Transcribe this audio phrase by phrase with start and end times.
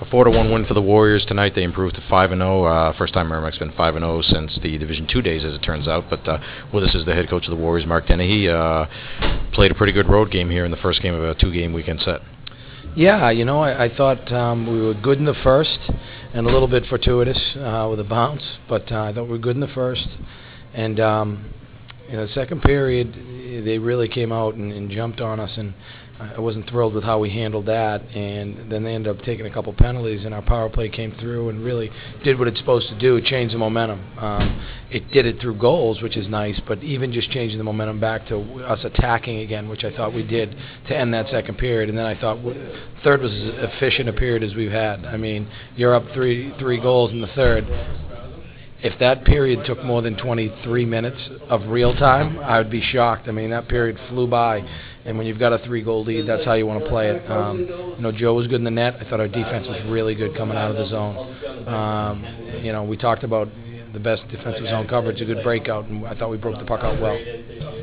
[0.00, 1.52] A four to one win for the Warriors tonight.
[1.54, 2.64] They improved to five and zero.
[2.64, 5.58] Uh, first time Merrimack's been five and zero since the Division Two days, as it
[5.58, 6.08] turns out.
[6.08, 6.38] But uh,
[6.72, 8.48] with us is the head coach of the Warriors, Mark Dennehy.
[8.48, 8.86] Uh,
[9.52, 12.00] played a pretty good road game here in the first game of a two-game weekend
[12.00, 12.22] set.
[12.96, 15.78] Yeah, you know, I, I thought um, we were good in the first
[16.32, 19.38] and a little bit fortuitous uh, with a bounce, but uh, I thought we were
[19.38, 20.08] good in the first.
[20.72, 21.52] And um,
[22.10, 23.14] in the second period,
[23.64, 25.74] they really came out and, and jumped on us, and
[26.18, 28.02] I wasn't thrilled with how we handled that.
[28.14, 31.48] And then they ended up taking a couple penalties, and our power play came through
[31.48, 31.90] and really
[32.24, 33.16] did what it's supposed to do.
[33.16, 34.00] It changed the momentum.
[34.18, 38.00] Um, it did it through goals, which is nice, but even just changing the momentum
[38.00, 40.54] back to us attacking again, which I thought we did
[40.88, 41.88] to end that second period.
[41.88, 42.38] And then I thought
[43.04, 45.06] third was as efficient a period as we've had.
[45.06, 47.64] I mean, you're up three three goals in the third
[48.82, 53.28] if that period took more than 23 minutes of real time, I would be shocked.
[53.28, 54.62] I mean, that period flew by,
[55.04, 57.30] and when you've got a three-goal lead, that's how you want to play it.
[57.30, 57.58] Um,
[57.96, 58.96] you know, Joe was good in the net.
[59.00, 61.68] I thought our defense was really good coming out of the zone.
[61.68, 63.48] Um, you know, we talked about
[63.92, 66.80] the best defensive zone coverage, a good breakout, and I thought we broke the puck
[66.82, 67.18] out well.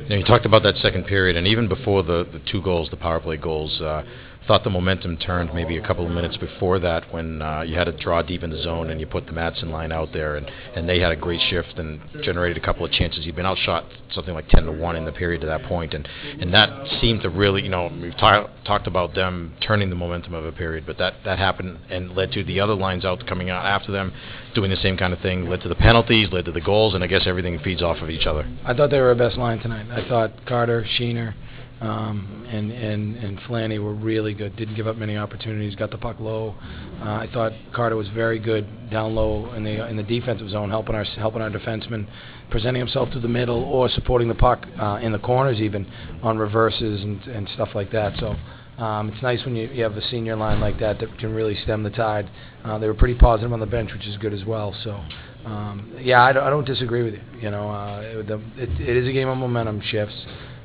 [0.10, 2.98] Know, you talked about that second period, and even before the, the two goals, the
[2.98, 3.82] power play goals.
[3.82, 4.04] Uh,
[4.48, 7.86] thought the momentum turned maybe a couple of minutes before that when uh, you had
[7.86, 10.50] to draw deep in the zone and you put the Madsen line out there and,
[10.76, 13.26] and they had a great shift and generated a couple of chances.
[13.26, 16.08] You'd been outshot something like 10 to 1 in the period to that point and,
[16.40, 20.34] and that seemed to really, you know, we've ta- talked about them turning the momentum
[20.34, 23.50] of a period, but that, that happened and led to the other lines out coming
[23.50, 24.14] out after them
[24.56, 27.04] doing the same kind of thing, led to the penalties, led to the goals, and
[27.04, 28.48] I guess everything feeds off of each other.
[28.66, 29.88] I thought they were our best line tonight.
[29.92, 31.34] I thought Carter, Sheener,
[31.82, 34.56] um, and and and Flanny were really good.
[34.56, 35.76] Didn't give up many opportunities.
[35.76, 36.56] Got the puck low.
[37.02, 40.70] Uh, I thought Carter was very good down low in the in the defensive zone,
[40.70, 42.08] helping our helping our defensemen,
[42.50, 45.86] presenting himself to the middle or supporting the puck uh, in the corners even
[46.24, 48.18] on reverses and and stuff like that.
[48.20, 48.36] So.
[48.78, 51.56] Um, it's nice when you, you have a senior line like that that can really
[51.64, 52.30] stem the tide.
[52.64, 54.72] Uh, they were pretty positive on the bench, which is good as well.
[54.84, 55.04] So,
[55.46, 57.22] um, yeah, I don't, I don't disagree with you.
[57.42, 60.14] You know, uh, the, it, it is a game of momentum shifts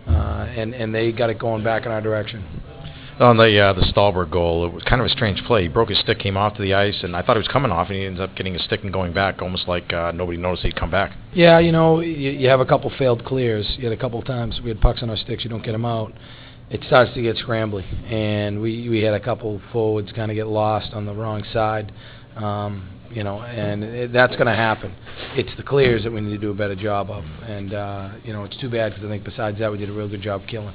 [0.07, 2.45] uh, and and they got it going back in our direction.
[3.21, 5.63] On the uh, the Stahlberg goal, it was kind of a strange play.
[5.63, 7.71] He broke his stick, came off to the ice, and I thought he was coming
[7.71, 10.39] off, and he ends up getting his stick and going back, almost like uh, nobody
[10.39, 11.13] noticed he'd come back.
[11.35, 13.77] Yeah, you know, you, you have a couple failed clears.
[13.79, 15.85] You had a couple times we had pucks on our sticks, you don't get them
[15.85, 16.13] out.
[16.73, 20.47] It starts to get scrambly, and we we had a couple forwards kind of get
[20.47, 21.93] lost on the wrong side.
[22.35, 24.95] Um, you know, and it, that's going to happen.
[25.35, 28.33] It's the clears that we need to do a better job of, and uh, you
[28.33, 30.47] know, it's too bad because I think besides that we did a real good job
[30.49, 30.75] killing.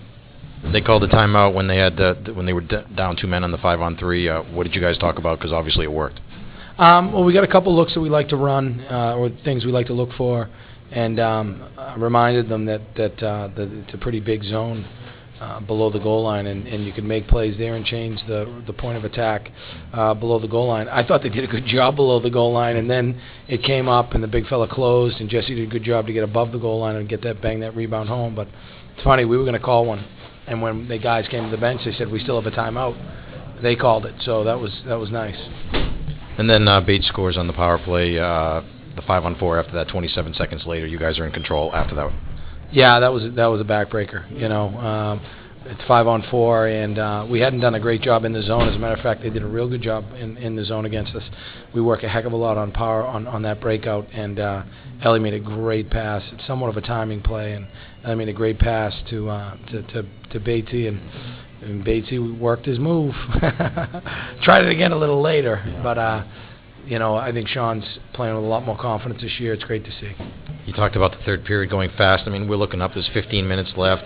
[0.72, 3.44] They called the timeout when they had uh, when they were d- down two men
[3.44, 4.30] on the five on three.
[4.30, 5.40] Uh, what did you guys talk about?
[5.40, 6.20] Because obviously it worked.
[6.78, 9.66] Um, well, we got a couple looks that we like to run, uh, or things
[9.66, 10.48] we like to look for,
[10.92, 14.88] and um, I reminded them that that, uh, that it's a pretty big zone
[15.40, 18.64] uh, below the goal line, and, and you can make plays there and change the
[18.66, 19.52] the point of attack
[19.94, 20.88] uh, below the goal line.
[20.88, 23.88] I thought they did a good job below the goal line, and then it came
[23.88, 26.52] up, and the big fella closed, and Jesse did a good job to get above
[26.52, 28.36] the goal line and get that bang that rebound home.
[28.36, 28.48] But
[28.96, 30.06] it's funny, we were going to call one,
[30.48, 33.62] and when the guys came to the bench, they said we still have a timeout.
[33.62, 35.38] They called it, so that was that was nice.
[36.38, 38.62] And then uh, Bates scores on the power play, uh,
[38.96, 39.60] the five on four.
[39.60, 41.74] After that, 27 seconds later, you guys are in control.
[41.74, 42.12] After that.
[42.72, 44.30] Yeah, that was that was a backbreaker.
[44.32, 45.22] You know, um,
[45.66, 48.68] it's five on four, and uh, we hadn't done a great job in the zone.
[48.68, 50.86] As a matter of fact, they did a real good job in, in the zone
[50.86, 51.24] against us.
[51.74, 54.64] We work a heck of a lot on power on, on that breakout, and uh,
[55.02, 56.24] Ellie made a great pass.
[56.34, 57.68] It's somewhat of a timing play, and
[58.04, 61.02] Ellie made a great pass to uh, to, to to Batesy, and,
[61.62, 63.14] and Batesy worked his move.
[64.44, 66.24] Tried it again a little later, but uh,
[66.88, 69.54] you know I think Sean's playing with a lot more confidence this year.
[69.54, 70.14] It's great to see.
[70.66, 72.24] You talked about the third period going fast.
[72.26, 72.94] I mean, we're looking up.
[72.94, 74.04] There's 15 minutes left.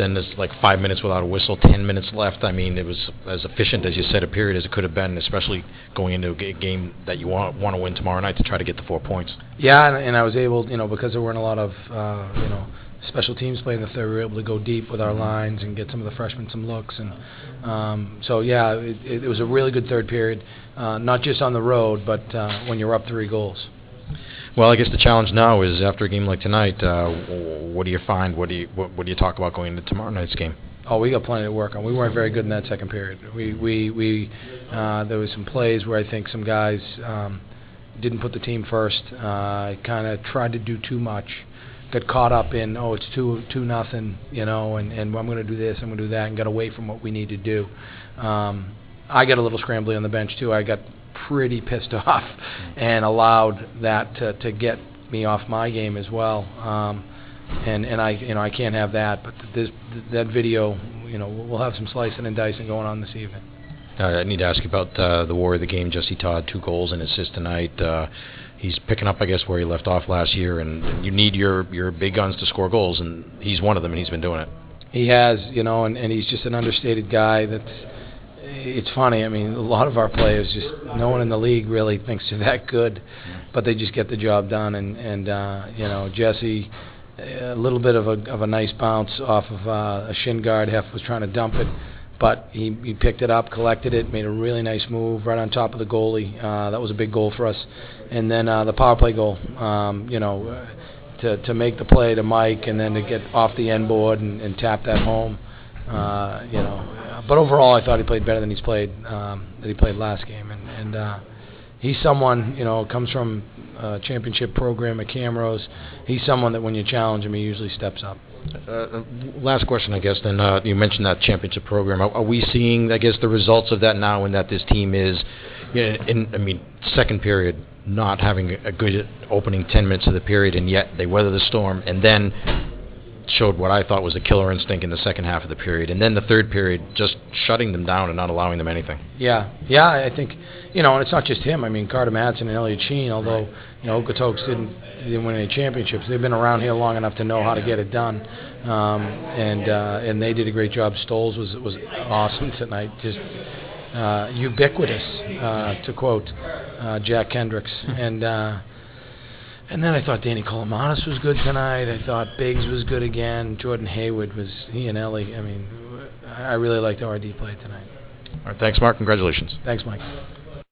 [0.00, 2.42] Then there's like five minutes without a whistle, 10 minutes left.
[2.42, 4.94] I mean, it was as efficient as you said a period as it could have
[4.94, 5.62] been, especially
[5.94, 8.64] going into a game that you want want to win tomorrow night to try to
[8.64, 9.34] get the four points.
[9.58, 12.32] Yeah, and, and I was able, you know, because there weren't a lot of, uh,
[12.34, 12.66] you know,
[13.08, 15.76] special teams playing the third, we were able to go deep with our lines and
[15.76, 16.98] get some of the freshmen some looks.
[16.98, 17.12] And
[17.62, 20.42] um, so, yeah, it, it was a really good third period,
[20.78, 23.66] uh, not just on the road, but uh, when you're up three goals.
[24.56, 27.08] Well, I guess the challenge now is after a game like tonight, uh,
[27.72, 28.36] what do you find?
[28.36, 30.56] What do you what, what do you talk about going into tomorrow night's game?
[30.88, 31.84] Oh, we got plenty to work on.
[31.84, 33.20] We weren't very good in that second period.
[33.32, 34.30] We we we
[34.72, 37.40] uh, there was some plays where I think some guys um,
[38.00, 39.02] didn't put the team first.
[39.12, 41.26] Uh, kind of tried to do too much.
[41.92, 45.38] Got caught up in oh it's two two nothing, you know, and and I'm going
[45.38, 47.28] to do this, I'm going to do that, and got away from what we need
[47.28, 47.66] to do.
[48.16, 48.74] Um,
[49.08, 50.52] I got a little scrambly on the bench too.
[50.52, 50.80] I got
[51.30, 52.24] pretty pissed off
[52.76, 54.78] and allowed that to, to get
[55.12, 56.44] me off my game as well.
[56.58, 57.04] Um,
[57.66, 59.22] and and I you know I can't have that.
[59.22, 59.70] But this
[60.12, 63.42] that video you know we'll have some slicing and dicing going on this evening.
[63.98, 65.90] Uh, I need to ask you about uh, the war of the game.
[65.90, 67.78] Jesse Todd, two goals and assist tonight.
[67.78, 68.06] Uh,
[68.56, 71.34] he's picking up, I guess, where he left off last year, and, and you need
[71.34, 74.22] your your big guns to score goals, and he's one of them, and he's been
[74.22, 74.48] doing it.
[74.92, 77.46] He has, you know, and, and he's just an understated guy.
[77.46, 77.70] That's
[78.62, 79.24] it's funny.
[79.24, 82.24] I mean, a lot of our players just no one in the league really thinks
[82.30, 83.02] they're that good,
[83.52, 84.74] but they just get the job done.
[84.74, 86.70] And and uh, you know, Jesse,
[87.18, 90.68] a little bit of a of a nice bounce off of uh, a shin guard.
[90.68, 91.66] Hef was trying to dump it,
[92.18, 95.50] but he he picked it up, collected it, made a really nice move right on
[95.50, 96.36] top of the goalie.
[96.42, 97.56] Uh, that was a big goal for us.
[98.10, 99.36] And then uh, the power play goal.
[99.58, 100.46] Um, you know.
[100.46, 100.66] Uh,
[101.20, 104.20] to, to make the play to Mike and then to get off the end board
[104.20, 105.38] and, and tap that home,
[105.86, 109.68] uh, you know, but overall, I thought he played better than he's played um, that
[109.68, 111.20] he played last game, and, and uh,
[111.78, 113.42] he's someone you know comes from
[113.78, 115.66] a championship program at Camrose.
[116.06, 118.18] He's someone that when you challenge him, he usually steps up.
[118.68, 119.02] Uh,
[119.36, 120.18] last question, I guess.
[120.22, 122.00] Then uh, you mentioned that championship program.
[122.00, 124.94] Are, are, we seeing, I guess, the results of that now, and that this team
[124.94, 125.22] is,
[125.74, 126.60] you know, in I mean,
[126.94, 127.56] second period,
[127.86, 131.40] not having a good opening ten minutes of the period, and yet they weather the
[131.40, 132.32] storm, and then
[133.30, 135.90] showed what I thought was a killer instinct in the second half of the period,
[135.90, 137.16] and then the third period just
[137.46, 138.98] shutting them down and not allowing them anything.
[139.18, 140.32] Yeah, yeah, I think
[140.72, 141.64] you know, and it's not just him.
[141.64, 143.48] I mean, Carter Madsen and Elliot Sheen, although
[143.82, 144.74] you know Okotoks didn't
[145.04, 147.78] didn't win any championships, they've been around here long enough to know how to get
[147.78, 148.20] it done,
[148.64, 150.94] um, and uh, and they did a great job.
[151.02, 153.18] Stoles was was awesome tonight, just.
[153.90, 155.02] Uh, ubiquitous,
[155.42, 156.22] uh, to quote
[156.78, 158.60] uh, Jack Kendricks, and uh,
[159.70, 161.88] and then I thought Danny Kolomanis was good tonight.
[161.88, 163.56] I thought Biggs was good again.
[163.58, 165.34] Jordan Hayward was he and Ellie.
[165.34, 165.68] I mean,
[166.26, 167.86] I really liked how our D played tonight.
[168.44, 168.96] All right, thanks, Mark.
[168.96, 169.54] Congratulations.
[169.64, 170.00] Thanks, Mike.